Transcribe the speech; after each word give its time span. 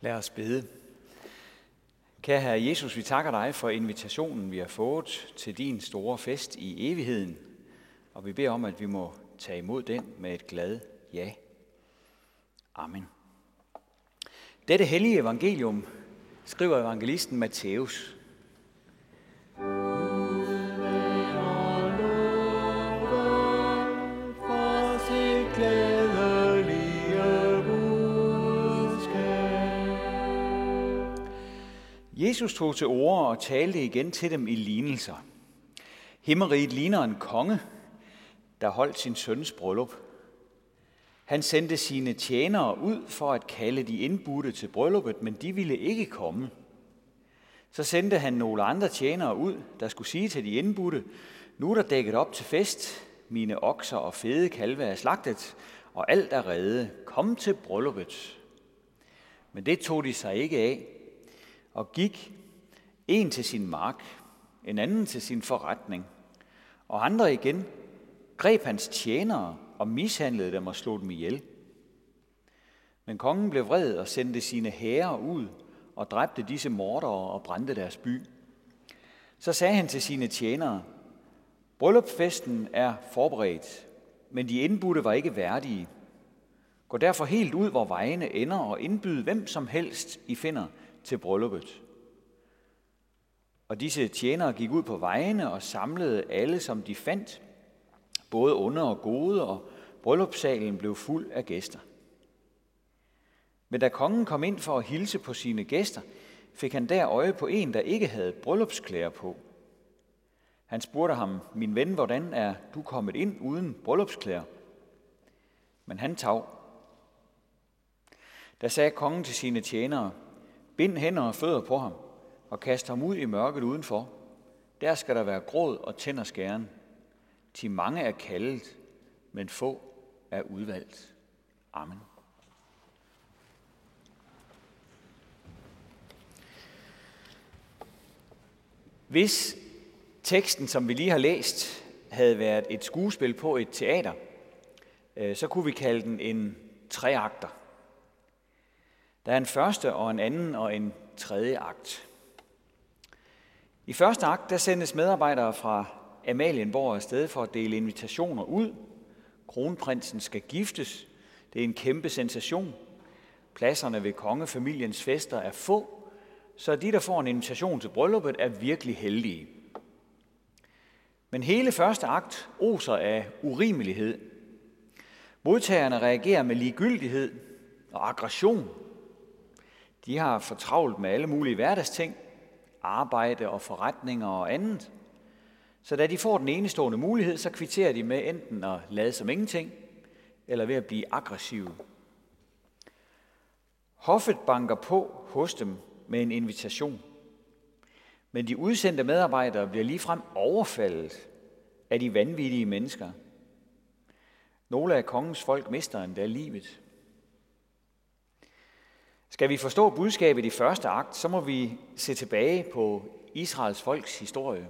Lad 0.00 0.12
os 0.12 0.30
bede. 0.30 0.66
Kære 2.22 2.40
Herre 2.40 2.64
Jesus, 2.64 2.96
vi 2.96 3.02
takker 3.02 3.30
dig 3.30 3.54
for 3.54 3.68
invitationen, 3.68 4.50
vi 4.50 4.58
har 4.58 4.66
fået 4.66 5.32
til 5.36 5.58
din 5.58 5.80
store 5.80 6.18
fest 6.18 6.56
i 6.56 6.92
evigheden, 6.92 7.38
og 8.14 8.26
vi 8.26 8.32
beder 8.32 8.50
om, 8.50 8.64
at 8.64 8.80
vi 8.80 8.86
må 8.86 9.14
tage 9.38 9.58
imod 9.58 9.82
den 9.82 10.14
med 10.18 10.34
et 10.34 10.46
glad 10.46 10.80
ja. 11.12 11.32
Amen. 12.74 13.08
Dette 14.68 14.84
hellige 14.84 15.18
evangelium 15.18 15.86
skriver 16.44 16.78
evangelisten 16.78 17.38
Matthæus. 17.38 18.17
Jesus 32.28 32.54
tog 32.54 32.76
til 32.76 32.86
ord 32.86 33.26
og 33.26 33.40
talte 33.40 33.84
igen 33.84 34.10
til 34.10 34.30
dem 34.30 34.48
i 34.48 34.54
lignelser. 34.54 35.24
Himmeriget 36.20 36.72
ligner 36.72 37.02
en 37.02 37.16
konge, 37.20 37.60
der 38.60 38.68
holdt 38.68 38.98
sin 38.98 39.14
søns 39.14 39.52
bryllup. 39.52 39.92
Han 41.24 41.42
sendte 41.42 41.76
sine 41.76 42.12
tjenere 42.12 42.78
ud 42.78 43.06
for 43.06 43.32
at 43.32 43.46
kalde 43.46 43.82
de 43.82 43.98
indbudte 43.98 44.52
til 44.52 44.68
brylluppet, 44.68 45.22
men 45.22 45.34
de 45.34 45.54
ville 45.54 45.76
ikke 45.76 46.06
komme. 46.06 46.50
Så 47.72 47.82
sendte 47.84 48.18
han 48.18 48.32
nogle 48.32 48.62
andre 48.62 48.88
tjenere 48.88 49.36
ud, 49.36 49.56
der 49.80 49.88
skulle 49.88 50.08
sige 50.08 50.28
til 50.28 50.44
de 50.44 50.50
indbudte, 50.50 51.04
nu 51.58 51.70
er 51.70 51.74
der 51.74 51.82
dækket 51.82 52.14
op 52.14 52.32
til 52.32 52.44
fest, 52.44 53.08
mine 53.28 53.62
okser 53.64 53.96
og 53.96 54.14
fede 54.14 54.48
kalve 54.48 54.84
er 54.84 54.94
slagtet, 54.94 55.56
og 55.94 56.10
alt 56.10 56.32
er 56.32 56.46
redde. 56.46 56.90
Kom 57.04 57.36
til 57.36 57.54
brylluppet. 57.54 58.38
Men 59.52 59.66
det 59.66 59.80
tog 59.80 60.04
de 60.04 60.14
sig 60.14 60.34
ikke 60.34 60.58
af, 60.58 60.97
og 61.78 61.92
gik 61.92 62.32
en 63.08 63.30
til 63.30 63.44
sin 63.44 63.66
mark, 63.66 64.02
en 64.64 64.78
anden 64.78 65.06
til 65.06 65.22
sin 65.22 65.42
forretning, 65.42 66.06
og 66.88 67.04
andre 67.04 67.32
igen 67.32 67.64
greb 68.36 68.64
hans 68.64 68.88
tjenere 68.88 69.56
og 69.78 69.88
mishandlede 69.88 70.52
dem 70.52 70.66
og 70.66 70.76
slog 70.76 71.00
dem 71.00 71.10
ihjel. 71.10 71.42
Men 73.06 73.18
kongen 73.18 73.50
blev 73.50 73.68
vred 73.68 73.96
og 73.96 74.08
sendte 74.08 74.40
sine 74.40 74.70
hære 74.70 75.20
ud 75.20 75.46
og 75.96 76.10
dræbte 76.10 76.44
disse 76.48 76.68
mordere 76.68 77.30
og 77.30 77.42
brændte 77.42 77.74
deres 77.74 77.96
by. 77.96 78.20
Så 79.38 79.52
sagde 79.52 79.74
han 79.74 79.88
til 79.88 80.02
sine 80.02 80.26
tjenere, 80.26 80.82
Bryllupfesten 81.78 82.68
er 82.72 82.94
forberedt, 83.12 83.86
men 84.30 84.48
de 84.48 84.60
indbudte 84.60 85.04
var 85.04 85.12
ikke 85.12 85.36
værdige. 85.36 85.88
Gå 86.88 86.96
derfor 86.96 87.24
helt 87.24 87.54
ud, 87.54 87.70
hvor 87.70 87.84
vejene 87.84 88.34
ender, 88.34 88.58
og 88.58 88.80
indbyd 88.80 89.22
hvem 89.22 89.46
som 89.46 89.66
helst, 89.66 90.20
I 90.26 90.34
finder 90.34 90.66
til 91.04 91.18
brylluppet. 91.18 91.82
Og 93.68 93.80
disse 93.80 94.08
tjenere 94.08 94.52
gik 94.52 94.70
ud 94.70 94.82
på 94.82 94.96
vejene 94.96 95.52
og 95.52 95.62
samlede 95.62 96.24
alle, 96.30 96.60
som 96.60 96.82
de 96.82 96.94
fandt, 96.94 97.42
både 98.30 98.56
onde 98.56 98.82
og 98.82 99.00
gode, 99.00 99.44
og 99.44 99.68
bryllupssalen 100.02 100.78
blev 100.78 100.94
fuld 100.94 101.30
af 101.30 101.44
gæster. 101.44 101.78
Men 103.68 103.80
da 103.80 103.88
kongen 103.88 104.24
kom 104.24 104.44
ind 104.44 104.58
for 104.58 104.78
at 104.78 104.84
hilse 104.84 105.18
på 105.18 105.34
sine 105.34 105.64
gæster, 105.64 106.00
fik 106.54 106.72
han 106.72 106.86
der 106.86 107.08
øje 107.08 107.32
på 107.32 107.46
en, 107.46 107.74
der 107.74 107.80
ikke 107.80 108.06
havde 108.06 108.32
bryllupsklæder 108.32 109.08
på. 109.08 109.36
Han 110.66 110.80
spurgte 110.80 111.14
ham, 111.14 111.38
min 111.54 111.74
ven, 111.74 111.94
hvordan 111.94 112.34
er 112.34 112.54
du 112.74 112.82
kommet 112.82 113.16
ind 113.16 113.36
uden 113.40 113.76
bryllupsklæder? 113.84 114.42
Men 115.86 115.98
han 115.98 116.16
tav. 116.16 116.48
Da 118.60 118.68
sagde 118.68 118.90
kongen 118.90 119.24
til 119.24 119.34
sine 119.34 119.60
tjenere, 119.60 120.12
bind 120.78 120.98
hænder 120.98 121.22
og 121.22 121.34
fødder 121.34 121.60
på 121.60 121.78
ham, 121.78 121.92
og 122.50 122.60
kast 122.60 122.88
ham 122.88 123.02
ud 123.02 123.16
i 123.16 123.24
mørket 123.24 123.62
udenfor. 123.62 124.12
Der 124.80 124.94
skal 124.94 125.16
der 125.16 125.22
være 125.22 125.40
gråd 125.40 125.76
og 125.76 125.96
tænder 125.96 126.24
skæren. 126.24 126.68
Til 127.54 127.70
mange 127.70 128.00
er 128.00 128.10
kaldet, 128.10 128.76
men 129.32 129.48
få 129.48 129.82
er 130.30 130.42
udvalgt. 130.42 131.14
Amen. 131.72 131.98
Hvis 139.08 139.56
teksten, 140.22 140.68
som 140.68 140.88
vi 140.88 140.94
lige 140.94 141.10
har 141.10 141.18
læst, 141.18 141.84
havde 142.10 142.38
været 142.38 142.66
et 142.70 142.84
skuespil 142.84 143.34
på 143.34 143.56
et 143.56 143.68
teater, 143.72 144.12
øh, 145.16 145.36
så 145.36 145.48
kunne 145.48 145.64
vi 145.64 145.72
kalde 145.72 146.02
den 146.02 146.20
en 146.20 146.56
treakter. 146.90 147.57
Der 149.28 149.34
er 149.34 149.38
en 149.38 149.46
første 149.46 149.94
og 149.94 150.10
en 150.10 150.20
anden 150.20 150.54
og 150.54 150.76
en 150.76 150.92
tredje 151.16 151.58
akt. 151.58 152.08
I 153.86 153.92
første 153.92 154.26
akt 154.26 154.50
der 154.50 154.56
sendes 154.56 154.94
medarbejdere 154.94 155.54
fra 155.54 155.84
Amalienborg 156.28 156.94
afsted 156.94 157.28
for 157.28 157.42
at 157.42 157.54
dele 157.54 157.76
invitationer 157.76 158.42
ud. 158.42 158.74
Kronprinsen 159.48 160.20
skal 160.20 160.40
giftes. 160.40 161.08
Det 161.52 161.60
er 161.60 161.64
en 161.64 161.74
kæmpe 161.74 162.08
sensation. 162.08 162.74
Pladserne 163.54 164.02
ved 164.02 164.12
kongefamiliens 164.12 165.02
fester 165.02 165.38
er 165.38 165.52
få, 165.52 166.10
så 166.56 166.76
de, 166.76 166.92
der 166.92 166.98
får 166.98 167.20
en 167.20 167.26
invitation 167.26 167.80
til 167.80 167.88
brylluppet, 167.88 168.36
er 168.38 168.48
virkelig 168.48 168.96
heldige. 168.96 169.48
Men 171.30 171.42
hele 171.42 171.72
første 171.72 172.06
akt 172.06 172.48
oser 172.60 172.96
af 172.96 173.26
urimelighed. 173.42 174.20
Modtagerne 175.42 175.98
reagerer 175.98 176.42
med 176.42 176.56
ligegyldighed 176.56 177.32
og 177.92 178.08
aggression. 178.08 178.68
De 180.08 180.18
har 180.18 180.38
fortravlt 180.38 180.98
med 180.98 181.10
alle 181.10 181.26
mulige 181.26 181.54
hverdagsting, 181.54 182.16
arbejde 182.82 183.48
og 183.48 183.60
forretninger 183.60 184.26
og 184.26 184.54
andet. 184.54 184.90
Så 185.82 185.96
da 185.96 186.06
de 186.06 186.18
får 186.18 186.38
den 186.38 186.48
enestående 186.48 186.98
mulighed, 186.98 187.36
så 187.36 187.50
kvitterer 187.50 187.92
de 187.92 188.02
med 188.02 188.28
enten 188.28 188.64
at 188.64 188.80
lade 188.90 189.12
som 189.12 189.28
ingenting, 189.28 189.72
eller 190.46 190.66
ved 190.66 190.74
at 190.74 190.86
blive 190.86 191.04
aggressive. 191.14 191.74
Hoffet 193.94 194.38
banker 194.46 194.74
på 194.74 195.24
hos 195.28 195.54
dem 195.54 195.76
med 196.06 196.22
en 196.22 196.32
invitation. 196.32 197.02
Men 198.32 198.48
de 198.48 198.56
udsendte 198.56 199.04
medarbejdere 199.04 199.68
bliver 199.68 199.84
ligefrem 199.84 200.20
overfaldet 200.34 201.28
af 201.90 202.00
de 202.00 202.14
vanvittige 202.14 202.66
mennesker. 202.66 203.10
Nogle 204.68 204.94
af 204.94 205.06
kongens 205.06 205.42
folk 205.42 205.70
mister 205.70 206.02
endda 206.02 206.26
livet. 206.26 206.80
Skal 209.30 209.48
vi 209.48 209.56
forstå 209.56 209.90
budskabet 209.90 210.44
i 210.44 210.50
første 210.50 210.88
akt, 210.88 211.16
så 211.16 211.28
må 211.28 211.40
vi 211.40 211.78
se 211.96 212.14
tilbage 212.14 212.66
på 212.72 213.02
Israels 213.34 213.82
folks 213.82 214.18
historie. 214.18 214.68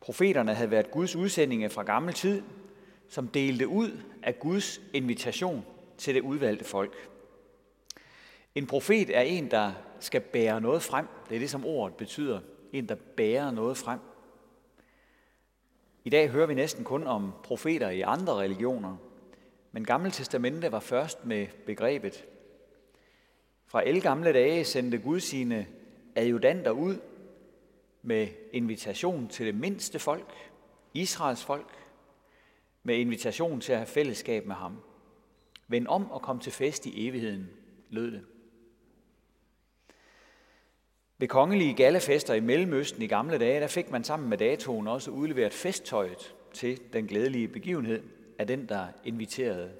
Profeterne 0.00 0.54
havde 0.54 0.70
været 0.70 0.90
Guds 0.90 1.16
udsendinge 1.16 1.70
fra 1.70 1.82
gammel 1.82 2.14
tid, 2.14 2.42
som 3.08 3.28
delte 3.28 3.68
ud 3.68 4.00
af 4.22 4.38
Guds 4.38 4.80
invitation 4.92 5.64
til 5.98 6.14
det 6.14 6.20
udvalgte 6.20 6.64
folk. 6.64 7.08
En 8.54 8.66
profet 8.66 9.16
er 9.16 9.20
en, 9.20 9.50
der 9.50 9.72
skal 10.00 10.20
bære 10.20 10.60
noget 10.60 10.82
frem. 10.82 11.06
Det 11.28 11.34
er 11.34 11.38
det, 11.38 11.50
som 11.50 11.64
ordet 11.64 11.96
betyder. 11.96 12.40
En, 12.72 12.88
der 12.88 12.96
bærer 13.16 13.50
noget 13.50 13.76
frem. 13.76 13.98
I 16.04 16.10
dag 16.10 16.28
hører 16.30 16.46
vi 16.46 16.54
næsten 16.54 16.84
kun 16.84 17.06
om 17.06 17.32
profeter 17.44 17.90
i 17.90 18.00
andre 18.00 18.34
religioner, 18.34 18.96
men 19.72 19.84
Gamle 19.84 20.10
Testamente 20.10 20.72
var 20.72 20.80
først 20.80 21.24
med 21.24 21.46
begrebet 21.66 22.24
fra 23.68 23.98
gamle 24.00 24.32
dage 24.32 24.64
sendte 24.64 24.98
Gud 24.98 25.20
sine 25.20 25.66
adjudanter 26.16 26.70
ud 26.70 27.00
med 28.02 28.28
invitation 28.52 29.28
til 29.28 29.46
det 29.46 29.54
mindste 29.54 29.98
folk, 29.98 30.32
Israels 30.94 31.44
folk, 31.44 31.70
med 32.82 32.96
invitation 32.96 33.60
til 33.60 33.72
at 33.72 33.78
have 33.78 33.86
fællesskab 33.86 34.46
med 34.46 34.54
ham. 34.54 34.76
Vend 35.68 35.86
om 35.86 36.10
og 36.10 36.22
kom 36.22 36.40
til 36.40 36.52
fest 36.52 36.86
i 36.86 37.08
evigheden, 37.08 37.50
lød 37.90 38.12
det. 38.12 38.24
Ved 41.18 41.28
kongelige 41.28 41.74
gallafester 41.74 42.34
i 42.34 42.40
Mellemøsten 42.40 43.02
i 43.02 43.06
gamle 43.06 43.38
dage, 43.38 43.60
der 43.60 43.66
fik 43.66 43.90
man 43.90 44.04
sammen 44.04 44.28
med 44.28 44.38
datoen 44.38 44.88
også 44.88 45.10
udleveret 45.10 45.52
festtøjet 45.52 46.34
til 46.52 46.80
den 46.92 47.06
glædelige 47.06 47.48
begivenhed 47.48 48.02
af 48.38 48.46
den, 48.46 48.68
der 48.68 48.86
inviterede 49.04 49.72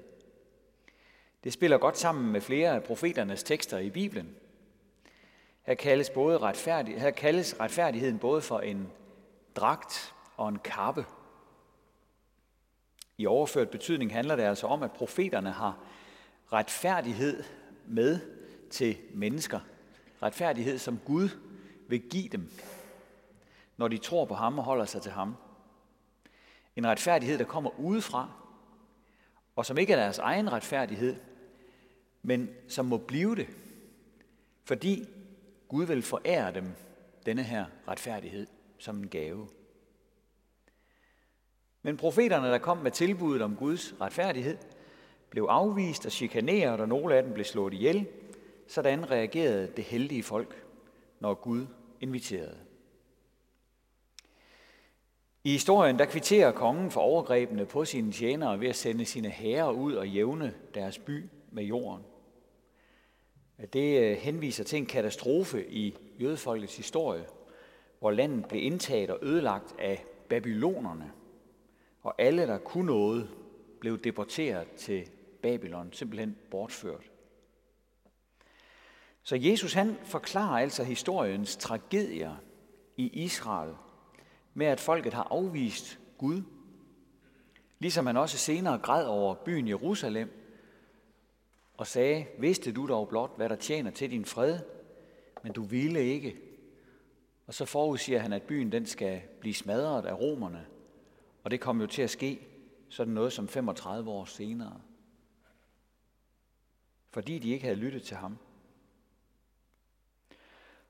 det 1.43 1.53
spiller 1.53 1.77
godt 1.77 1.97
sammen 1.97 2.31
med 2.31 2.41
flere 2.41 2.75
af 2.75 2.83
profeternes 2.83 3.43
tekster 3.43 3.77
i 3.77 3.89
Bibelen. 3.89 4.35
Her 5.61 5.73
kaldes, 5.73 6.09
både 6.09 6.37
retfærdig, 6.37 7.01
her 7.01 7.11
kaldes 7.11 7.59
retfærdigheden 7.59 8.19
både 8.19 8.41
for 8.41 8.59
en 8.59 8.91
dragt 9.55 10.15
og 10.37 10.49
en 10.49 10.59
kappe. 10.59 11.05
I 13.17 13.25
overført 13.25 13.69
betydning 13.69 14.13
handler 14.13 14.35
det 14.35 14.43
altså 14.43 14.67
om, 14.67 14.83
at 14.83 14.91
profeterne 14.91 15.51
har 15.51 15.77
retfærdighed 16.53 17.43
med 17.87 18.19
til 18.69 18.97
mennesker. 19.13 19.59
Retfærdighed, 20.23 20.77
som 20.77 20.99
Gud 21.05 21.29
vil 21.87 22.01
give 22.09 22.29
dem, 22.29 22.51
når 23.77 23.87
de 23.87 23.97
tror 23.97 24.25
på 24.25 24.33
ham 24.33 24.59
og 24.59 24.65
holder 24.65 24.85
sig 24.85 25.01
til 25.01 25.11
ham. 25.11 25.35
En 26.75 26.87
retfærdighed, 26.87 27.37
der 27.37 27.45
kommer 27.45 27.79
udefra, 27.79 28.29
og 29.59 29.65
som 29.65 29.77
ikke 29.77 29.93
er 29.93 29.97
deres 29.97 30.17
egen 30.17 30.51
retfærdighed, 30.51 31.15
men 32.21 32.49
som 32.67 32.85
må 32.85 32.97
blive 32.97 33.35
det, 33.35 33.47
Fordi 34.63 35.07
Gud 35.67 35.85
vil 35.85 36.01
forære 36.01 36.53
dem 36.53 36.71
denne 37.25 37.43
her 37.43 37.65
retfærdighed 37.87 38.47
som 38.77 38.97
en 38.97 39.07
gave. 39.07 39.47
Men 41.81 41.97
profeterne, 41.97 42.47
der 42.47 42.57
kom 42.57 42.77
med 42.77 42.91
tilbuddet 42.91 43.41
om 43.41 43.55
Guds 43.55 43.95
retfærdighed, 44.01 44.57
blev 45.29 45.47
afvist 45.49 46.05
og 46.05 46.11
chikaneret, 46.11 46.79
og 46.79 46.87
nogle 46.87 47.15
af 47.15 47.23
dem 47.23 47.33
blev 47.33 47.45
slået 47.45 47.73
ihjel. 47.73 48.07
Sådan 48.67 49.11
reagerede 49.11 49.71
det 49.75 49.83
heldige 49.83 50.23
folk, 50.23 50.63
når 51.19 51.33
Gud 51.33 51.65
inviterede. 52.01 52.68
I 55.43 55.51
historien 55.51 55.99
der 55.99 56.05
kvitterer 56.05 56.51
kongen 56.51 56.91
for 56.91 57.01
overgrebene 57.01 57.65
på 57.65 57.85
sine 57.85 58.11
tjenere 58.11 58.59
ved 58.59 58.67
at 58.67 58.75
sende 58.75 59.05
sine 59.05 59.29
herrer 59.29 59.71
ud 59.71 59.93
og 59.93 60.09
jævne 60.09 60.53
deres 60.73 60.99
by 60.99 61.25
med 61.51 61.63
jorden. 61.63 62.05
Det 63.73 64.01
øh, 64.01 64.17
henviser 64.17 64.63
til 64.63 64.77
en 64.77 64.85
katastrofe 64.85 65.71
i 65.71 65.95
jødefolkets 66.19 66.77
historie, 66.77 67.25
hvor 67.99 68.11
landet 68.11 68.45
blev 68.45 68.63
indtaget 68.63 69.09
og 69.09 69.19
ødelagt 69.21 69.75
af 69.79 70.05
babylonerne, 70.29 71.11
og 72.01 72.15
alle, 72.17 72.47
der 72.47 72.57
kunne 72.57 72.85
noget, 72.85 73.29
blev 73.79 73.99
deporteret 73.99 74.71
til 74.71 75.09
Babylon, 75.41 75.93
simpelthen 75.93 76.37
bortført. 76.51 77.11
Så 79.23 79.35
Jesus 79.35 79.73
han 79.73 79.97
forklarer 80.03 80.57
altså 80.61 80.83
historiens 80.83 81.57
tragedier 81.57 82.35
i 82.97 83.07
Israel 83.07 83.73
med, 84.59 84.67
at 84.67 84.79
folket 84.79 85.13
har 85.13 85.27
afvist 85.31 85.99
Gud, 86.17 86.41
ligesom 87.79 88.05
han 88.05 88.17
også 88.17 88.37
senere 88.37 88.77
græd 88.77 89.05
over 89.05 89.35
byen 89.35 89.67
Jerusalem 89.67 90.31
og 91.77 91.87
sagde, 91.87 92.25
vidste 92.39 92.71
du 92.71 92.87
dog 92.87 93.07
blot, 93.09 93.37
hvad 93.37 93.49
der 93.49 93.55
tjener 93.55 93.91
til 93.91 94.11
din 94.11 94.25
fred, 94.25 94.59
men 95.43 95.53
du 95.53 95.63
ville 95.63 96.03
ikke. 96.03 96.35
Og 97.47 97.53
så 97.53 97.65
forudsiger 97.65 98.19
han, 98.19 98.33
at 98.33 98.43
byen 98.43 98.71
den 98.71 98.85
skal 98.85 99.21
blive 99.39 99.53
smadret 99.53 100.05
af 100.05 100.13
romerne, 100.13 100.65
og 101.43 101.51
det 101.51 101.59
kom 101.59 101.81
jo 101.81 101.87
til 101.87 102.01
at 102.01 102.09
ske 102.09 102.47
sådan 102.89 103.13
noget 103.13 103.33
som 103.33 103.47
35 103.47 104.09
år 104.09 104.25
senere. 104.25 104.81
Fordi 107.09 107.39
de 107.39 107.49
ikke 107.49 107.63
havde 107.63 107.79
lyttet 107.79 108.03
til 108.03 108.17
ham. 108.17 108.37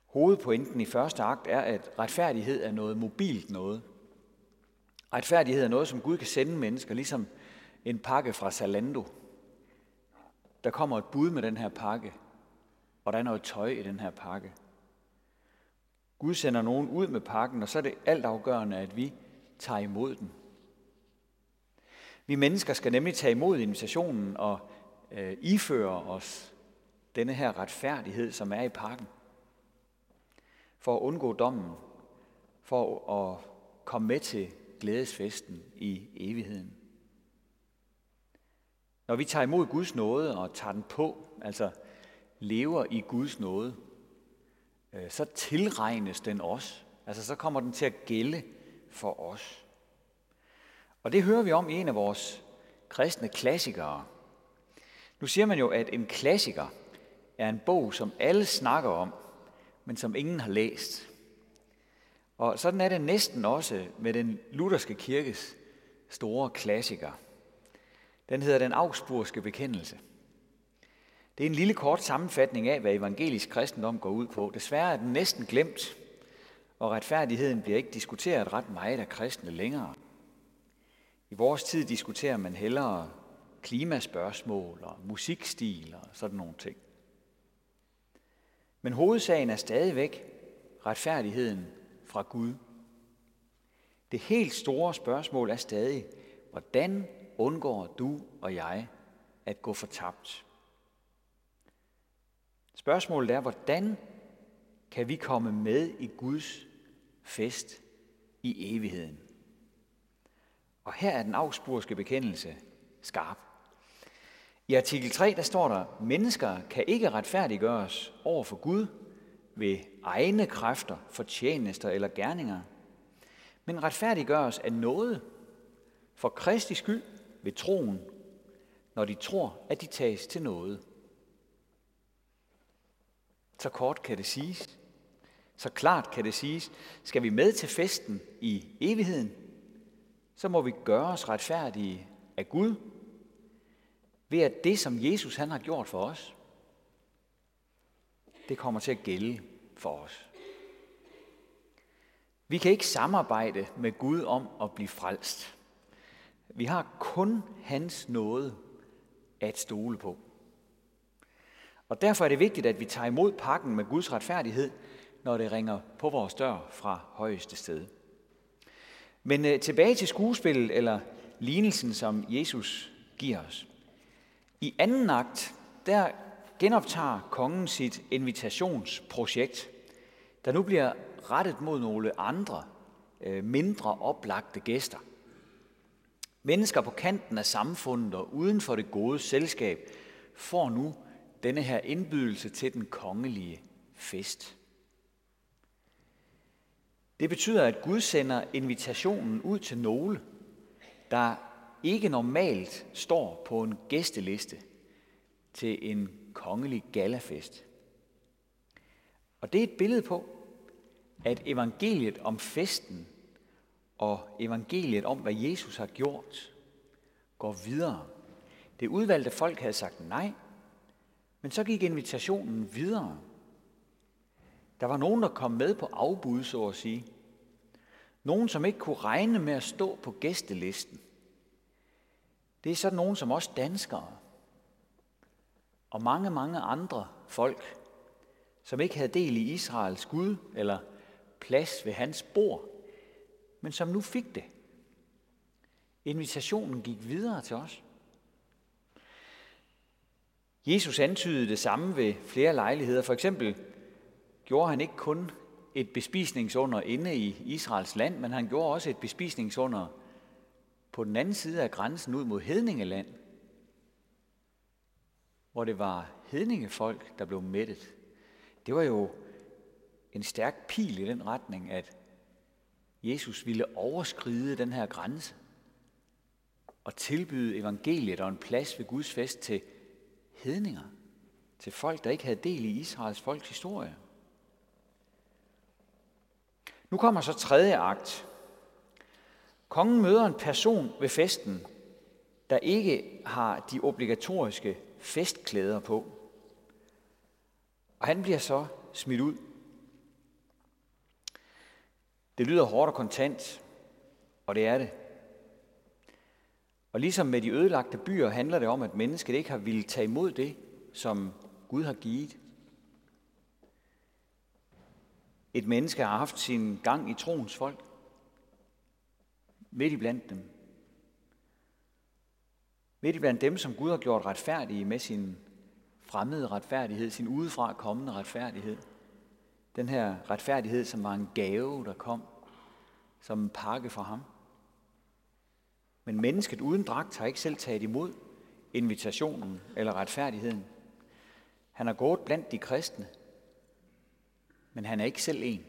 Hovedpointen 0.09 0.81
i 0.81 0.85
første 0.85 1.23
akt 1.23 1.47
er, 1.47 1.59
at 1.59 1.91
retfærdighed 1.99 2.63
er 2.63 2.71
noget 2.71 2.97
mobilt 2.97 3.49
noget. 3.49 3.81
Retfærdighed 5.13 5.63
er 5.63 5.67
noget, 5.67 5.87
som 5.87 6.01
Gud 6.01 6.17
kan 6.17 6.27
sende 6.27 6.57
mennesker, 6.57 6.93
ligesom 6.93 7.27
en 7.85 7.99
pakke 7.99 8.33
fra 8.33 8.51
Zalando. 8.51 9.05
Der 10.63 10.69
kommer 10.69 10.97
et 10.97 11.05
bud 11.05 11.29
med 11.29 11.41
den 11.41 11.57
her 11.57 11.69
pakke, 11.69 12.13
og 13.05 13.13
der 13.13 13.19
er 13.19 13.23
noget 13.23 13.41
tøj 13.41 13.67
i 13.67 13.83
den 13.83 13.99
her 13.99 14.09
pakke. 14.09 14.53
Gud 16.19 16.33
sender 16.33 16.61
nogen 16.61 16.89
ud 16.89 17.07
med 17.07 17.21
pakken, 17.21 17.63
og 17.63 17.69
så 17.69 17.77
er 17.77 17.81
det 17.81 17.93
altafgørende, 18.05 18.77
at 18.77 18.95
vi 18.95 19.13
tager 19.59 19.79
imod 19.79 20.15
den. 20.15 20.31
Vi 22.25 22.35
mennesker 22.35 22.73
skal 22.73 22.91
nemlig 22.91 23.13
tage 23.13 23.31
imod 23.31 23.59
invitationen 23.59 24.37
og 24.37 24.59
øh, 25.11 25.37
iføre 25.41 26.03
os 26.03 26.53
denne 27.15 27.33
her 27.33 27.59
retfærdighed, 27.59 28.31
som 28.31 28.53
er 28.53 28.61
i 28.61 28.69
pakken 28.69 29.07
for 30.79 30.95
at 30.95 31.01
undgå 31.01 31.33
dommen, 31.33 31.71
for 32.61 33.11
at 33.11 33.45
komme 33.85 34.07
med 34.07 34.19
til 34.19 34.51
glædesfesten 34.79 35.63
i 35.75 36.09
evigheden. 36.15 36.73
Når 39.07 39.15
vi 39.15 39.25
tager 39.25 39.43
imod 39.43 39.65
Guds 39.65 39.95
nåde 39.95 40.37
og 40.37 40.53
tager 40.53 40.73
den 40.73 40.83
på, 40.89 41.17
altså 41.41 41.69
lever 42.39 42.85
i 42.91 43.01
Guds 43.01 43.39
nåde, 43.39 43.75
øh, 44.93 45.09
så 45.09 45.25
tilregnes 45.25 46.21
den 46.21 46.41
os. 46.41 46.85
Altså 47.05 47.25
så 47.25 47.35
kommer 47.35 47.59
den 47.59 47.71
til 47.71 47.85
at 47.85 48.05
gælde 48.05 48.43
for 48.89 49.19
os. 49.19 49.65
Og 51.03 51.11
det 51.11 51.23
hører 51.23 51.41
vi 51.41 51.51
om 51.51 51.69
i 51.69 51.73
en 51.73 51.87
af 51.87 51.95
vores 51.95 52.43
kristne 52.89 53.29
klassikere. 53.29 54.05
Nu 55.19 55.27
siger 55.27 55.45
man 55.45 55.59
jo, 55.59 55.67
at 55.67 55.89
en 55.93 56.05
klassiker 56.05 56.67
er 57.37 57.49
en 57.49 57.61
bog, 57.65 57.93
som 57.93 58.11
alle 58.19 58.45
snakker 58.45 58.89
om, 58.89 59.13
men 59.89 59.97
som 59.97 60.15
ingen 60.15 60.39
har 60.39 60.49
læst. 60.49 61.09
Og 62.37 62.59
sådan 62.59 62.81
er 62.81 62.89
det 62.89 63.01
næsten 63.01 63.45
også 63.45 63.85
med 63.99 64.13
den 64.13 64.39
lutherske 64.51 64.95
kirkes 64.95 65.55
store 66.09 66.49
klassiker. 66.49 67.11
Den 68.29 68.41
hedder 68.41 68.59
Den 68.59 68.73
Augsburgske 68.73 69.41
Bekendelse. 69.41 69.99
Det 71.37 71.43
er 71.43 71.49
en 71.49 71.55
lille 71.55 71.73
kort 71.73 72.03
sammenfatning 72.03 72.67
af, 72.67 72.79
hvad 72.79 72.93
evangelisk 72.93 73.49
kristendom 73.49 73.99
går 73.99 74.09
ud 74.09 74.27
på. 74.27 74.51
Desværre 74.53 74.93
er 74.93 74.97
den 74.97 75.13
næsten 75.13 75.45
glemt, 75.45 75.97
og 76.79 76.91
retfærdigheden 76.91 77.61
bliver 77.61 77.77
ikke 77.77 77.91
diskuteret 77.91 78.53
ret 78.53 78.69
meget 78.69 78.99
af 78.99 79.09
kristne 79.09 79.51
længere. 79.51 79.93
I 81.29 81.35
vores 81.35 81.63
tid 81.63 81.85
diskuterer 81.85 82.37
man 82.37 82.55
hellere 82.55 83.11
klimaspørgsmål 83.61 84.79
og 84.83 84.97
musikstil 85.03 85.95
og 86.01 86.09
sådan 86.13 86.37
nogle 86.37 86.53
ting. 86.57 86.77
Men 88.81 88.93
hovedsagen 88.93 89.49
er 89.49 89.55
stadigvæk 89.55 90.25
retfærdigheden 90.85 91.67
fra 92.05 92.21
Gud. 92.21 92.53
Det 94.11 94.19
helt 94.19 94.53
store 94.53 94.93
spørgsmål 94.93 95.49
er 95.49 95.55
stadig, 95.55 96.05
hvordan 96.51 97.07
undgår 97.37 97.87
du 97.87 98.21
og 98.41 98.55
jeg 98.55 98.87
at 99.45 99.61
gå 99.61 99.73
fortabt? 99.73 100.45
Spørgsmålet 102.75 103.35
er, 103.35 103.39
hvordan 103.39 103.97
kan 104.91 105.07
vi 105.07 105.15
komme 105.15 105.51
med 105.51 105.89
i 105.99 106.07
Guds 106.07 106.67
fest 107.23 107.81
i 108.43 108.75
evigheden? 108.75 109.19
Og 110.83 110.93
her 110.93 111.11
er 111.11 111.23
den 111.23 111.35
augsburgske 111.35 111.95
bekendelse 111.95 112.55
skarp. 113.01 113.48
I 114.69 114.75
artikel 114.75 115.09
3, 115.09 115.33
der 115.35 115.41
står 115.41 115.67
der, 115.67 115.85
mennesker 116.01 116.57
kan 116.69 116.83
ikke 116.87 117.09
retfærdiggøres 117.09 118.13
over 118.23 118.43
for 118.43 118.55
Gud 118.55 118.87
ved 119.55 119.77
egne 120.03 120.45
kræfter, 120.45 120.97
fortjenester 121.09 121.89
eller 121.89 122.07
gerninger, 122.07 122.61
men 123.65 123.83
retfærdiggøres 123.83 124.59
af 124.59 124.73
noget 124.73 125.21
for 126.15 126.29
Kristi 126.29 126.75
skyld 126.75 127.03
ved 127.41 127.51
troen, 127.51 127.99
når 128.95 129.05
de 129.05 129.13
tror, 129.13 129.57
at 129.69 129.81
de 129.81 129.85
tages 129.85 130.27
til 130.27 130.41
noget. 130.43 130.79
Så 133.59 133.69
kort 133.69 134.01
kan 134.01 134.17
det 134.17 134.25
siges. 134.25 134.79
Så 135.57 135.69
klart 135.69 136.11
kan 136.11 136.25
det 136.25 136.33
siges. 136.33 136.71
Skal 137.03 137.23
vi 137.23 137.29
med 137.29 137.53
til 137.53 137.69
festen 137.69 138.21
i 138.41 138.67
evigheden, 138.81 139.31
så 140.35 140.49
må 140.49 140.61
vi 140.61 140.73
gøre 140.83 141.07
os 141.07 141.29
retfærdige 141.29 142.07
af 142.37 142.49
Gud 142.49 142.75
ved 144.29 144.41
at 144.41 144.63
det, 144.63 144.79
som 144.79 144.97
Jesus 144.99 145.35
han 145.35 145.51
har 145.51 145.59
gjort 145.59 145.87
for 145.87 146.03
os, 146.03 146.35
det 148.49 148.57
kommer 148.57 148.79
til 148.79 148.91
at 148.91 149.03
gælde 149.03 149.39
for 149.77 149.99
os. 149.99 150.25
Vi 152.47 152.57
kan 152.57 152.71
ikke 152.71 152.87
samarbejde 152.87 153.67
med 153.77 153.91
Gud 153.97 154.21
om 154.23 154.47
at 154.61 154.71
blive 154.71 154.87
frelst. 154.87 155.55
Vi 156.49 156.65
har 156.65 156.95
kun 156.99 157.43
hans 157.63 158.09
nåde 158.09 158.55
at 159.39 159.57
stole 159.57 159.97
på. 159.97 160.17
Og 161.89 162.01
derfor 162.01 162.25
er 162.25 162.29
det 162.29 162.39
vigtigt, 162.39 162.65
at 162.65 162.79
vi 162.79 162.85
tager 162.85 163.07
imod 163.07 163.31
pakken 163.31 163.75
med 163.75 163.85
Guds 163.85 164.11
retfærdighed, 164.11 164.71
når 165.23 165.37
det 165.37 165.51
ringer 165.51 165.79
på 165.99 166.09
vores 166.09 166.33
dør 166.33 166.67
fra 166.71 167.05
højeste 167.13 167.55
sted. 167.55 167.85
Men 169.23 169.45
øh, 169.45 169.59
tilbage 169.59 169.95
til 169.95 170.07
skuespillet 170.07 170.77
eller 170.77 170.99
lignelsen, 171.39 171.93
som 171.93 172.25
Jesus 172.29 172.91
giver 173.17 173.45
os. 173.47 173.68
I 174.61 174.75
anden 174.79 175.09
akt, 175.09 175.55
der 175.85 176.11
genoptager 176.59 177.27
kongen 177.31 177.67
sit 177.67 178.01
invitationsprojekt, 178.11 179.69
der 180.45 180.51
nu 180.51 180.63
bliver 180.63 180.93
rettet 181.31 181.61
mod 181.61 181.79
nogle 181.79 182.19
andre, 182.19 182.63
øh, 183.21 183.43
mindre 183.43 183.97
oplagte 183.99 184.59
gæster. 184.59 184.97
Mennesker 186.43 186.81
på 186.81 186.89
kanten 186.89 187.37
af 187.37 187.45
samfundet 187.45 188.13
og 188.13 188.33
uden 188.33 188.61
for 188.61 188.75
det 188.75 188.91
gode 188.91 189.19
selskab 189.19 189.79
får 190.35 190.69
nu 190.69 190.95
denne 191.43 191.61
her 191.61 191.79
indbydelse 191.79 192.49
til 192.49 192.73
den 192.73 192.85
kongelige 192.85 193.61
fest. 193.95 194.57
Det 197.19 197.29
betyder, 197.29 197.65
at 197.65 197.81
Gud 197.81 197.99
sender 197.99 198.43
invitationen 198.53 199.41
ud 199.41 199.59
til 199.59 199.77
nogle, 199.77 200.21
der 201.11 201.35
ikke 201.83 202.09
normalt 202.09 202.87
står 202.93 203.43
på 203.45 203.63
en 203.63 203.73
gæsteliste 203.89 204.57
til 205.53 205.91
en 205.91 206.09
kongelig 206.33 206.83
galafest. 206.91 207.65
Og 209.41 209.53
det 209.53 209.59
er 209.59 209.63
et 209.63 209.77
billede 209.77 210.01
på, 210.01 210.25
at 211.25 211.41
evangeliet 211.45 212.17
om 212.17 212.39
festen 212.39 213.07
og 213.97 214.19
evangeliet 214.39 215.05
om, 215.05 215.17
hvad 215.17 215.33
Jesus 215.33 215.77
har 215.77 215.85
gjort, 215.87 216.53
går 217.37 217.53
videre. 217.65 218.07
Det 218.79 218.87
udvalgte 218.87 219.31
folk 219.31 219.59
havde 219.59 219.73
sagt 219.73 220.07
nej, 220.07 220.31
men 221.41 221.51
så 221.51 221.63
gik 221.63 221.83
invitationen 221.83 222.75
videre. 222.75 223.19
Der 224.79 224.85
var 224.85 224.97
nogen, 224.97 225.21
der 225.21 225.29
kom 225.29 225.51
med 225.51 225.75
på 225.75 225.89
afbud, 225.93 226.43
så 226.43 226.67
at 226.67 226.75
sige. 226.75 227.05
Nogen, 228.23 228.47
som 228.47 228.65
ikke 228.65 228.79
kunne 228.79 228.95
regne 228.95 229.39
med 229.39 229.53
at 229.53 229.63
stå 229.63 229.95
på 229.95 230.11
gæstelisten. 230.11 230.99
Det 232.63 232.71
er 232.71 232.75
sådan 232.75 232.97
nogen 232.97 233.15
som 233.15 233.31
os 233.31 233.47
danskere. 233.47 234.17
Og 235.89 236.01
mange, 236.01 236.29
mange 236.29 236.59
andre 236.59 237.07
folk, 237.27 237.77
som 238.63 238.79
ikke 238.79 238.95
havde 238.95 239.13
del 239.13 239.37
i 239.37 239.53
Israels 239.53 240.05
Gud 240.05 240.35
eller 240.55 240.79
plads 241.39 241.85
ved 241.85 241.93
hans 241.93 242.23
bord, 242.23 242.65
men 243.61 243.71
som 243.71 243.87
nu 243.87 244.01
fik 244.01 244.35
det. 244.35 244.43
Invitationen 246.05 246.81
gik 246.81 247.07
videre 247.07 247.41
til 247.41 247.55
os. 247.55 247.83
Jesus 250.65 250.99
antydede 250.99 251.49
det 251.49 251.59
samme 251.59 251.95
ved 251.95 252.13
flere 252.13 252.53
lejligheder. 252.53 253.01
For 253.01 253.13
eksempel 253.13 253.55
gjorde 254.45 254.69
han 254.69 254.81
ikke 254.81 254.95
kun 254.95 255.31
et 255.75 255.89
bespisningsunder 255.89 256.81
inde 256.81 257.15
i 257.15 257.41
Israels 257.45 257.95
land, 257.95 258.19
men 258.19 258.31
han 258.31 258.47
gjorde 258.47 258.73
også 258.73 258.89
et 258.89 258.97
bespisningsunder 258.97 259.87
på 260.91 261.03
den 261.03 261.15
anden 261.15 261.33
side 261.33 261.63
af 261.63 261.71
grænsen 261.71 262.15
ud 262.15 262.25
mod 262.25 262.41
Hedningeland, 262.41 263.07
hvor 265.51 265.65
det 265.65 265.79
var 265.79 266.11
hedningefolk, 266.27 267.19
der 267.19 267.25
blev 267.25 267.41
mættet. 267.41 267.95
Det 268.65 268.75
var 268.75 268.81
jo 268.81 269.11
en 270.13 270.23
stærk 270.23 270.67
pil 270.67 270.99
i 270.99 271.05
den 271.05 271.25
retning, 271.25 271.71
at 271.71 271.97
Jesus 273.03 273.45
ville 273.45 273.77
overskride 273.77 274.57
den 274.57 274.73
her 274.73 274.85
grænse 274.85 275.35
og 276.83 276.95
tilbyde 276.95 277.57
evangeliet 277.57 278.19
og 278.19 278.29
en 278.29 278.37
plads 278.37 278.79
ved 278.79 278.85
Guds 278.85 279.13
fest 279.13 279.39
til 279.39 279.61
hedninger, 280.33 280.83
til 281.59 281.71
folk, 281.71 282.03
der 282.03 282.09
ikke 282.09 282.23
havde 282.23 282.39
del 282.43 282.65
i 282.65 282.79
Israels 282.79 283.21
folks 283.21 283.49
historie. 283.49 283.95
Nu 286.89 286.97
kommer 286.97 287.21
så 287.21 287.33
tredje 287.33 287.77
akt. 287.77 288.28
Kongen 289.69 290.01
møder 290.01 290.25
en 290.25 290.33
person 290.33 290.91
ved 290.99 291.09
festen, 291.09 291.65
der 292.49 292.57
ikke 292.57 293.21
har 293.25 293.59
de 293.59 293.79
obligatoriske 293.79 294.77
festklæder 294.99 295.79
på. 295.79 296.11
Og 297.99 298.07
han 298.07 298.21
bliver 298.21 298.37
så 298.37 298.65
smidt 298.93 299.21
ud. 299.21 299.35
Det 302.37 302.47
lyder 302.47 302.63
hårdt 302.63 302.89
og 302.89 302.95
kontant, 302.95 303.61
og 304.45 304.55
det 304.55 304.67
er 304.67 304.77
det. 304.77 304.89
Og 306.93 306.99
ligesom 306.99 307.27
med 307.27 307.41
de 307.41 307.49
ødelagte 307.49 307.97
byer 307.97 308.29
handler 308.29 308.59
det 308.59 308.67
om, 308.67 308.81
at 308.81 308.95
mennesket 308.95 309.35
ikke 309.35 309.49
har 309.49 309.57
ville 309.57 309.83
tage 309.83 310.03
imod 310.03 310.31
det, 310.31 310.55
som 310.93 311.33
Gud 311.67 311.83
har 311.83 311.93
givet. 311.93 312.37
Et 315.53 315.67
menneske 315.67 316.03
har 316.03 316.17
haft 316.17 316.39
sin 316.39 316.79
gang 316.83 317.09
i 317.09 317.13
troens 317.13 317.55
folk, 317.55 317.88
midt 319.71 319.93
i 319.93 319.97
blandt 319.97 320.29
dem. 320.29 320.49
Midt 323.01 323.15
i 323.15 323.19
blandt 323.19 323.41
dem, 323.41 323.57
som 323.57 323.73
Gud 323.73 323.89
har 323.89 323.97
gjort 323.97 324.25
retfærdige 324.25 324.85
med 324.85 324.99
sin 324.99 325.37
fremmede 326.01 326.47
retfærdighed, 326.47 327.09
sin 327.09 327.27
udefra 327.27 327.73
kommende 327.73 328.13
retfærdighed. 328.13 328.77
Den 329.75 329.89
her 329.89 330.15
retfærdighed, 330.29 330.85
som 330.85 331.03
var 331.03 331.13
en 331.13 331.29
gave, 331.35 331.85
der 331.85 331.93
kom 331.93 332.23
som 333.21 333.39
en 333.39 333.49
pakke 333.49 333.89
for 333.89 334.01
ham. 334.01 334.21
Men 336.05 336.21
mennesket 336.21 336.61
uden 336.61 336.83
dragt 336.83 337.17
har 337.17 337.25
ikke 337.25 337.39
selv 337.39 337.55
taget 337.55 337.83
imod 337.83 338.13
invitationen 338.73 339.61
eller 339.75 339.93
retfærdigheden. 339.93 340.65
Han 341.71 341.87
har 341.87 341.93
gået 341.93 342.19
blandt 342.19 342.51
de 342.51 342.57
kristne, 342.57 343.07
men 344.73 344.85
han 344.85 344.99
er 344.99 345.05
ikke 345.05 345.23
selv 345.23 345.43
en. 345.43 345.65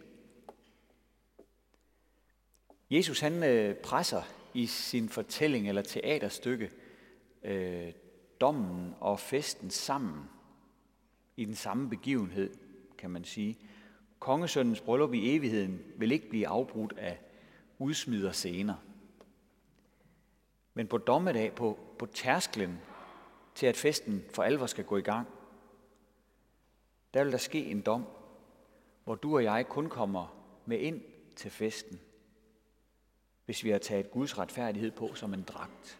Jesus 2.90 3.20
han 3.20 3.42
øh, 3.42 3.74
presser 3.76 4.22
i 4.54 4.66
sin 4.66 5.08
fortælling 5.08 5.68
eller 5.68 5.82
teaterstykke 5.82 6.70
øh, 7.42 7.92
dommen 8.40 8.94
og 9.00 9.20
festen 9.20 9.70
sammen 9.70 10.24
i 11.36 11.44
den 11.44 11.54
samme 11.54 11.90
begivenhed, 11.90 12.54
kan 12.98 13.10
man 13.10 13.24
sige. 13.24 13.58
Kongesøndens 14.18 14.80
bryllup 14.80 15.14
i 15.14 15.36
evigheden 15.36 15.82
vil 15.96 16.12
ikke 16.12 16.28
blive 16.28 16.48
afbrudt 16.48 16.92
af 16.98 17.20
udsmider 17.78 18.32
scener. 18.32 18.74
Men 20.74 20.86
på 20.86 20.98
dommedag, 20.98 21.54
på, 21.54 21.78
på 21.98 22.06
tærsklen 22.06 22.78
til 23.54 23.66
at 23.66 23.76
festen 23.76 24.24
for 24.34 24.42
alvor 24.42 24.66
skal 24.66 24.84
gå 24.84 24.96
i 24.96 25.02
gang, 25.02 25.26
der 27.14 27.24
vil 27.24 27.32
der 27.32 27.38
ske 27.38 27.64
en 27.64 27.80
dom, 27.80 28.04
hvor 29.04 29.14
du 29.14 29.34
og 29.34 29.44
jeg 29.44 29.66
kun 29.68 29.88
kommer 29.88 30.36
med 30.66 30.78
ind 30.78 31.02
til 31.36 31.50
festen, 31.50 32.00
hvis 33.50 33.64
vi 33.64 33.70
har 33.70 33.78
taget 33.78 34.10
Guds 34.10 34.38
retfærdighed 34.38 34.90
på 34.90 35.14
som 35.14 35.34
en 35.34 35.42
dragt. 35.42 35.98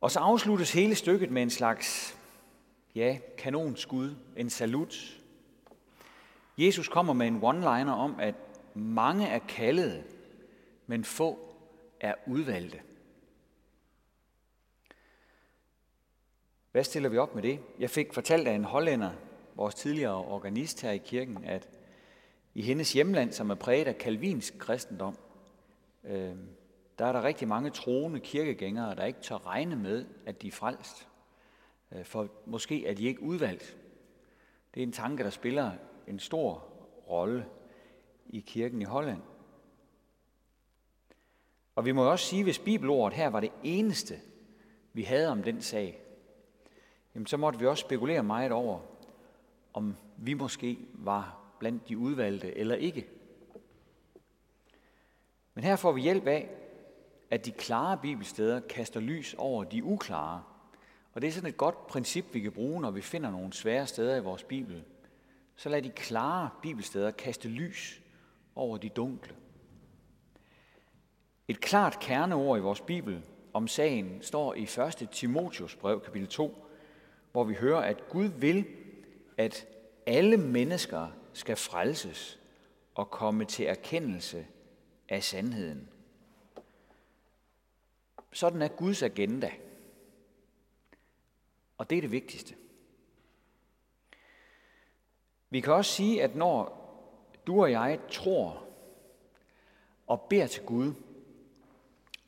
Og 0.00 0.10
så 0.10 0.18
afsluttes 0.18 0.72
hele 0.72 0.94
stykket 0.94 1.30
med 1.30 1.42
en 1.42 1.50
slags, 1.50 2.18
ja, 2.94 3.18
kanonskud, 3.38 4.14
en 4.36 4.50
salut. 4.50 5.20
Jesus 6.58 6.88
kommer 6.88 7.12
med 7.12 7.26
en 7.26 7.42
one-liner 7.42 7.90
om, 7.90 8.20
at 8.20 8.34
mange 8.74 9.26
er 9.26 9.38
kaldede, 9.38 10.04
men 10.86 11.04
få 11.04 11.54
er 12.00 12.14
udvalgte. 12.26 12.80
Hvad 16.72 16.84
stiller 16.84 17.08
vi 17.08 17.18
op 17.18 17.34
med 17.34 17.42
det? 17.42 17.60
Jeg 17.78 17.90
fik 17.90 18.14
fortalt 18.14 18.48
af 18.48 18.52
en 18.52 18.64
hollænder, 18.64 19.10
vores 19.54 19.74
tidligere 19.74 20.14
organist 20.14 20.82
her 20.82 20.90
i 20.90 20.98
kirken, 20.98 21.44
at 21.44 21.68
i 22.54 22.62
hendes 22.62 22.92
hjemland, 22.92 23.32
som 23.32 23.50
er 23.50 23.54
præget 23.54 23.88
af 23.88 23.98
kalvinsk 23.98 24.58
kristendom, 24.58 25.16
øh, 26.04 26.36
der 26.98 27.06
er 27.06 27.12
der 27.12 27.22
rigtig 27.22 27.48
mange 27.48 27.70
troende 27.70 28.20
kirkegængere, 28.20 28.94
der 28.94 29.04
ikke 29.04 29.20
tør 29.20 29.46
regne 29.46 29.76
med, 29.76 30.06
at 30.26 30.42
de 30.42 30.48
er 30.48 30.52
frelst. 30.52 31.08
Øh, 31.92 32.04
for 32.04 32.28
måske 32.46 32.86
er 32.86 32.94
de 32.94 33.04
ikke 33.04 33.22
udvalgt. 33.22 33.76
Det 34.74 34.82
er 34.82 34.86
en 34.86 34.92
tanke, 34.92 35.24
der 35.24 35.30
spiller 35.30 35.72
en 36.06 36.18
stor 36.18 36.64
rolle 37.08 37.46
i 38.26 38.40
kirken 38.40 38.82
i 38.82 38.84
Holland. 38.84 39.22
Og 41.76 41.84
vi 41.84 41.92
må 41.92 42.10
også 42.10 42.26
sige, 42.26 42.42
hvis 42.42 42.58
bibelordet 42.58 43.16
her 43.16 43.28
var 43.28 43.40
det 43.40 43.52
eneste, 43.62 44.14
vi 44.92 45.02
havde 45.02 45.28
om 45.28 45.42
den 45.42 45.62
sag, 45.62 46.02
jamen 47.14 47.26
så 47.26 47.36
måtte 47.36 47.58
vi 47.58 47.66
også 47.66 47.80
spekulere 47.80 48.22
meget 48.22 48.52
over, 48.52 48.80
om 49.72 49.96
vi 50.16 50.34
måske 50.34 50.78
var 50.92 51.39
blandt 51.60 51.88
de 51.88 51.98
udvalgte 51.98 52.58
eller 52.58 52.74
ikke. 52.74 53.06
Men 55.54 55.64
her 55.64 55.76
får 55.76 55.92
vi 55.92 56.00
hjælp 56.00 56.26
af, 56.26 56.50
at 57.30 57.46
de 57.46 57.52
klare 57.52 57.98
bibelsteder 58.02 58.60
kaster 58.60 59.00
lys 59.00 59.34
over 59.38 59.64
de 59.64 59.84
uklare. 59.84 60.42
Og 61.12 61.22
det 61.22 61.28
er 61.28 61.32
sådan 61.32 61.48
et 61.48 61.56
godt 61.56 61.86
princip, 61.86 62.24
vi 62.32 62.40
kan 62.40 62.52
bruge, 62.52 62.80
når 62.80 62.90
vi 62.90 63.00
finder 63.00 63.30
nogle 63.30 63.52
svære 63.52 63.86
steder 63.86 64.16
i 64.16 64.20
vores 64.20 64.44
bibel. 64.44 64.84
Så 65.56 65.68
lad 65.68 65.82
de 65.82 65.90
klare 65.90 66.50
bibelsteder 66.62 67.10
kaste 67.10 67.48
lys 67.48 68.02
over 68.54 68.76
de 68.76 68.88
dunkle. 68.88 69.34
Et 71.48 71.60
klart 71.60 71.98
kerneord 72.00 72.58
i 72.58 72.62
vores 72.62 72.80
bibel 72.80 73.22
om 73.52 73.68
sagen 73.68 74.22
står 74.22 74.54
i 74.54 74.62
1. 74.62 75.08
Timotius 75.12 75.76
brev, 75.76 76.00
kapitel 76.00 76.28
2, 76.28 76.66
hvor 77.32 77.44
vi 77.44 77.54
hører, 77.54 77.80
at 77.80 78.08
Gud 78.08 78.24
vil, 78.24 78.66
at 79.36 79.66
alle 80.06 80.36
mennesker 80.36 81.08
skal 81.40 81.56
frelses 81.56 82.40
og 82.94 83.10
komme 83.10 83.44
til 83.44 83.66
erkendelse 83.66 84.46
af 85.08 85.24
sandheden. 85.24 85.88
Sådan 88.32 88.62
er 88.62 88.68
Guds 88.68 89.02
agenda. 89.02 89.50
Og 91.78 91.90
det 91.90 91.98
er 91.98 92.02
det 92.02 92.12
vigtigste. 92.12 92.54
Vi 95.50 95.60
kan 95.60 95.72
også 95.72 95.92
sige, 95.92 96.22
at 96.22 96.34
når 96.34 96.80
du 97.46 97.62
og 97.62 97.70
jeg 97.70 98.00
tror 98.10 98.66
og 100.06 100.26
beder 100.30 100.46
til 100.46 100.62
Gud, 100.62 100.94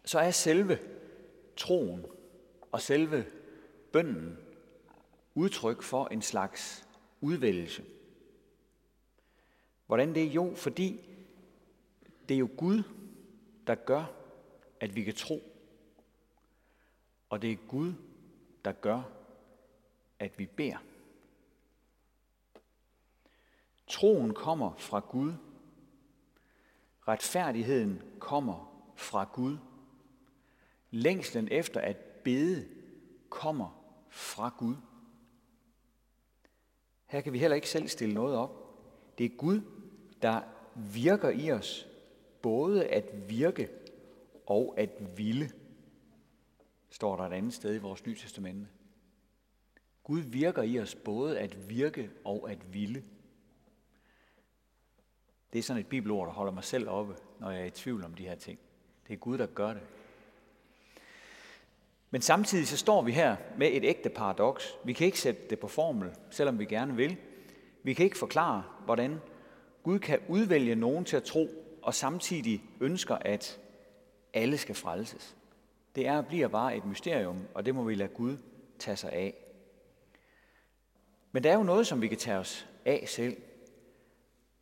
så 0.05 0.19
er 0.19 0.31
selve 0.31 0.79
troen 1.57 2.07
og 2.73 2.81
selve 2.81 3.27
bønnen 3.93 4.39
udtryk 5.35 5.83
for 5.83 6.07
en 6.07 6.23
slags 6.23 6.87
udvælgelse. 7.21 7.85
Hvordan 9.93 10.15
det 10.15 10.23
er 10.23 10.31
jo, 10.31 10.55
fordi 10.55 11.09
det 12.29 12.35
er 12.35 12.39
jo 12.39 12.49
Gud, 12.57 12.83
der 13.67 13.75
gør, 13.75 14.05
at 14.81 14.97
vi 14.97 15.05
kan 15.05 15.15
tro. 15.15 15.43
Og 17.29 17.43
det 17.43 17.53
er 17.53 17.57
Gud, 17.69 17.95
der 18.65 18.73
gør, 18.73 19.03
at 20.19 20.39
vi 20.39 20.47
beder. 20.47 20.77
Troen 23.87 24.35
kommer 24.35 24.75
fra 24.77 25.01
Gud. 25.01 25.33
Retfærdigheden 27.09 28.03
kommer 28.19 28.85
fra 28.97 29.29
Gud. 29.33 29.59
Længslen 30.91 31.49
efter 31.51 31.81
at 31.81 31.97
bede 31.97 32.69
kommer 33.29 33.85
fra 34.09 34.55
Gud. 34.59 34.77
Her 37.07 37.21
kan 37.21 37.33
vi 37.33 37.39
heller 37.39 37.55
ikke 37.55 37.69
selv 37.69 37.89
stille 37.89 38.15
noget 38.15 38.37
op. 38.37 38.63
Det 39.19 39.27
er 39.27 39.37
Gud, 39.37 39.61
der 40.23 40.41
virker 40.75 41.31
i 41.31 41.53
os, 41.53 41.89
både 42.43 42.87
at 42.87 43.31
virke 43.31 43.69
og 44.47 44.75
at 44.77 44.91
ville, 45.17 45.51
står 46.91 47.17
der 47.17 47.25
et 47.25 47.33
andet 47.33 47.55
sted 47.55 47.75
i 47.75 47.79
vores 47.79 48.07
nye 48.07 48.17
testamente. 48.17 48.69
Gud 50.05 50.21
virker 50.21 50.63
i 50.63 50.79
os 50.79 50.95
både 50.95 51.39
at 51.39 51.69
virke 51.69 52.11
og 52.25 52.51
at 52.51 52.75
ville. 52.75 53.05
Det 55.53 55.59
er 55.59 55.63
sådan 55.63 55.81
et 55.81 55.87
bibelord, 55.87 56.27
der 56.27 56.33
holder 56.33 56.53
mig 56.53 56.65
selv 56.65 56.89
oppe, 56.89 57.15
når 57.41 57.51
jeg 57.51 57.61
er 57.61 57.67
i 57.67 57.71
tvivl 57.71 58.05
om 58.05 58.15
de 58.15 58.29
her 58.29 58.35
ting. 58.35 58.59
Det 59.09 59.15
er 59.15 59.19
Gud, 59.19 59.39
der 59.39 59.47
gør 59.47 59.73
det. 59.73 59.83
Men 62.11 62.23
samtidig 62.23 62.69
så 62.69 62.77
står 62.77 63.03
vi 63.03 63.13
her 63.13 63.37
med 63.59 63.69
et 63.73 63.85
ægte 63.85 64.11
paradoks. 64.11 64.77
Vi 64.85 64.93
kan 64.93 65.07
ikke 65.07 65.21
sætte 65.21 65.43
det 65.51 65.59
på 65.59 65.69
formel, 65.69 66.11
selvom 66.31 66.59
vi 66.59 66.65
gerne 66.65 66.97
vil. 66.97 67.17
Vi 67.83 67.95
kan 67.95 68.05
ikke 68.05 68.19
forklare, 68.19 68.65
hvordan 68.85 69.21
Gud 69.83 69.99
kan 69.99 70.19
udvælge 70.29 70.75
nogen 70.75 71.05
til 71.05 71.17
at 71.17 71.23
tro, 71.23 71.49
og 71.83 71.95
samtidig 71.95 72.63
ønsker, 72.81 73.15
at 73.15 73.61
alle 74.35 74.59
skal 74.59 74.75
frelses. 74.75 75.37
Det 75.95 76.07
er 76.07 76.17
og 76.17 76.27
bliver 76.27 76.49
bare 76.49 76.77
et 76.77 76.85
mysterium, 76.85 77.39
og 77.55 77.67
det 77.67 77.75
må 77.75 77.85
vi 77.85 77.95
lade 77.95 78.09
Gud 78.09 78.37
tage 78.79 78.97
sig 78.97 79.13
af. 79.13 79.35
Men 81.33 81.45
der 81.45 81.51
er 81.51 81.57
jo 81.57 81.63
noget, 81.63 81.87
som 81.87 82.03
vi 82.03 82.09
kan 82.09 82.19
tage 82.19 82.39
os 82.39 82.67
af 82.85 83.05
selv. 83.09 83.37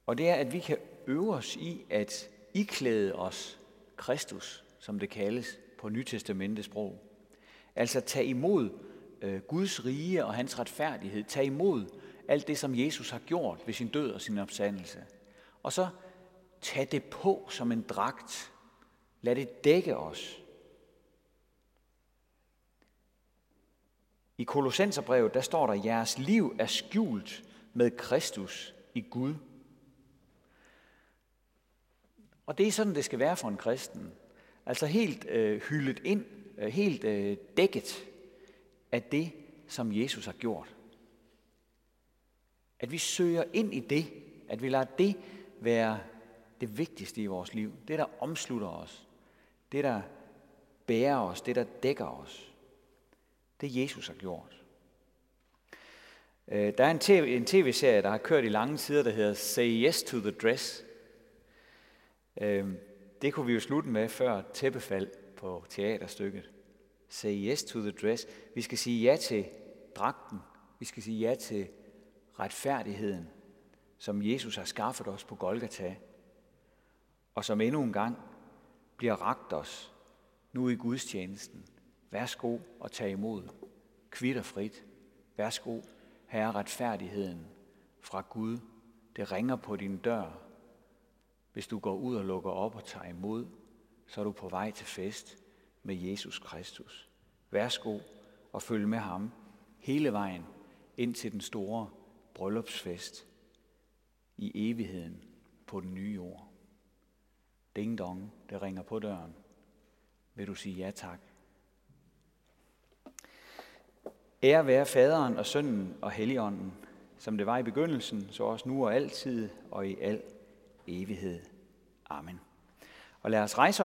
Og 0.06 0.18
det 0.18 0.28
er, 0.28 0.34
at 0.34 0.52
vi 0.52 0.58
kan 0.58 0.76
øve 1.06 1.34
os 1.34 1.56
i 1.56 1.84
at 1.90 2.28
iklæde 2.54 3.14
os 3.14 3.60
Kristus, 3.96 4.64
som 4.78 4.98
det 4.98 5.10
kaldes 5.10 5.58
på 5.78 5.88
Nytestamentets 5.88 6.66
sprog. 6.66 6.98
Altså 7.76 8.00
tage 8.00 8.26
imod 8.26 8.70
øh, 9.22 9.40
Guds 9.40 9.84
rige 9.84 10.24
og 10.24 10.34
hans 10.34 10.58
retfærdighed. 10.58 11.24
Tage 11.24 11.46
imod 11.46 11.86
alt 12.30 12.48
det, 12.48 12.58
som 12.58 12.74
Jesus 12.74 13.10
har 13.10 13.18
gjort 13.18 13.62
ved 13.66 13.74
sin 13.74 13.88
død 13.88 14.12
og 14.12 14.20
sin 14.20 14.38
opstandelse. 14.38 15.04
Og 15.62 15.72
så 15.72 15.88
tag 16.60 16.88
det 16.92 17.04
på 17.04 17.48
som 17.50 17.72
en 17.72 17.82
dragt. 17.82 18.52
Lad 19.22 19.36
det 19.36 19.64
dække 19.64 19.96
os. 19.96 20.42
I 24.38 24.44
Kolossenserbrevet, 24.44 25.34
der 25.34 25.40
står 25.40 25.66
der, 25.66 25.82
jeres 25.84 26.18
liv 26.18 26.56
er 26.58 26.66
skjult 26.66 27.44
med 27.74 27.90
Kristus 27.90 28.74
i 28.94 29.00
Gud. 29.00 29.34
Og 32.46 32.58
det 32.58 32.68
er 32.68 32.72
sådan, 32.72 32.94
det 32.94 33.04
skal 33.04 33.18
være 33.18 33.36
for 33.36 33.48
en 33.48 33.56
kristen. 33.56 34.12
Altså 34.66 34.86
helt 34.86 35.24
øh, 35.24 35.62
hyldet 35.62 36.00
ind, 36.04 36.24
øh, 36.58 36.68
helt 36.68 37.04
øh, 37.04 37.36
dækket 37.56 38.04
af 38.92 39.02
det, 39.02 39.32
som 39.68 39.92
Jesus 39.92 40.26
har 40.26 40.32
gjort. 40.32 40.76
At 42.80 42.92
vi 42.92 42.98
søger 42.98 43.44
ind 43.52 43.74
i 43.74 43.80
det, 43.80 44.06
at 44.48 44.62
vi 44.62 44.68
lader 44.68 44.84
det 44.84 45.16
være 45.60 46.00
det 46.60 46.78
vigtigste 46.78 47.22
i 47.22 47.26
vores 47.26 47.54
liv. 47.54 47.72
Det, 47.88 47.98
der 47.98 48.22
omslutter 48.22 48.68
os. 48.68 49.06
Det, 49.72 49.84
der 49.84 50.02
bærer 50.86 51.18
os. 51.18 51.40
Det, 51.40 51.56
der 51.56 51.64
dækker 51.82 52.06
os. 52.06 52.52
Det 53.60 53.76
Jesus 53.76 54.06
har 54.06 54.14
gjort. 54.14 54.62
Øh, 56.48 56.72
der 56.78 56.84
er 56.84 56.90
en, 56.90 56.98
TV, 56.98 57.24
en 57.36 57.44
tv-serie, 57.44 58.02
der 58.02 58.10
har 58.10 58.18
kørt 58.18 58.44
i 58.44 58.48
lange 58.48 58.76
tider, 58.76 59.02
der 59.02 59.10
hedder 59.10 59.34
Say 59.34 59.86
Yes 59.86 60.02
to 60.02 60.20
the 60.20 60.30
Dress. 60.30 60.84
Øh, 62.40 62.66
det 63.22 63.32
kunne 63.32 63.46
vi 63.46 63.52
jo 63.52 63.60
slutte 63.60 63.88
med 63.88 64.08
før 64.08 64.42
tæppefald 64.52 65.08
på 65.36 65.64
teaterstykket. 65.68 66.50
Say 67.08 67.50
yes 67.50 67.64
to 67.64 67.80
the 67.80 67.90
dress. 67.90 68.26
Vi 68.54 68.62
skal 68.62 68.78
sige 68.78 69.02
ja 69.02 69.16
til 69.16 69.46
dragten. 69.94 70.38
Vi 70.78 70.84
skal 70.84 71.02
sige 71.02 71.28
ja 71.28 71.34
til 71.34 71.68
retfærdigheden, 72.40 73.28
som 73.98 74.22
Jesus 74.22 74.56
har 74.56 74.64
skaffet 74.64 75.08
os 75.08 75.24
på 75.24 75.34
Golgata, 75.34 75.96
og 77.34 77.44
som 77.44 77.60
endnu 77.60 77.82
en 77.82 77.92
gang 77.92 78.18
bliver 78.96 79.14
ragt 79.14 79.52
os 79.52 79.92
nu 80.52 80.68
i 80.68 80.74
gudstjenesten. 80.74 81.64
Værsgo 82.10 82.58
og 82.80 82.92
tag 82.92 83.10
imod. 83.10 83.48
Kvitterfrit. 84.10 84.84
Værsgo, 85.36 85.80
herre 86.26 86.52
retfærdigheden 86.52 87.46
fra 88.00 88.24
Gud. 88.30 88.58
Det 89.16 89.32
ringer 89.32 89.56
på 89.56 89.76
din 89.76 89.96
dør. 89.96 90.38
Hvis 91.52 91.66
du 91.66 91.78
går 91.78 91.94
ud 91.94 92.16
og 92.16 92.24
lukker 92.24 92.50
op 92.50 92.74
og 92.74 92.84
tager 92.84 93.06
imod, 93.06 93.46
så 94.06 94.20
er 94.20 94.24
du 94.24 94.32
på 94.32 94.48
vej 94.48 94.70
til 94.70 94.86
fest 94.86 95.36
med 95.82 95.94
Jesus 95.94 96.38
Kristus. 96.38 97.10
Værsgo 97.50 97.98
og 98.52 98.62
følg 98.62 98.88
med 98.88 98.98
ham 98.98 99.30
hele 99.78 100.12
vejen 100.12 100.46
ind 100.96 101.14
til 101.14 101.32
den 101.32 101.40
store 101.40 101.90
bryllupsfest 102.40 103.26
i 104.36 104.70
evigheden 104.70 105.22
på 105.66 105.80
den 105.80 105.94
nye 105.94 106.12
jord. 106.14 106.48
Ding 107.76 107.98
dong, 107.98 108.32
det 108.50 108.62
ringer 108.62 108.82
på 108.82 108.98
døren. 108.98 109.34
Vil 110.34 110.46
du 110.46 110.54
sige 110.54 110.74
ja 110.74 110.90
tak? 110.90 111.18
Ære 114.42 114.66
være 114.66 114.86
faderen 114.86 115.36
og 115.36 115.46
sønnen 115.46 115.94
og 116.00 116.10
helligånden, 116.10 116.72
som 117.18 117.36
det 117.36 117.46
var 117.46 117.58
i 117.58 117.62
begyndelsen, 117.62 118.28
så 118.30 118.44
også 118.44 118.68
nu 118.68 118.84
og 118.84 118.94
altid 118.94 119.48
og 119.70 119.88
i 119.88 120.00
al 120.00 120.22
evighed. 120.86 121.40
Amen. 122.10 122.40
Og 123.22 123.30
lad 123.30 123.40
os 123.40 123.58
rejse 123.58 123.78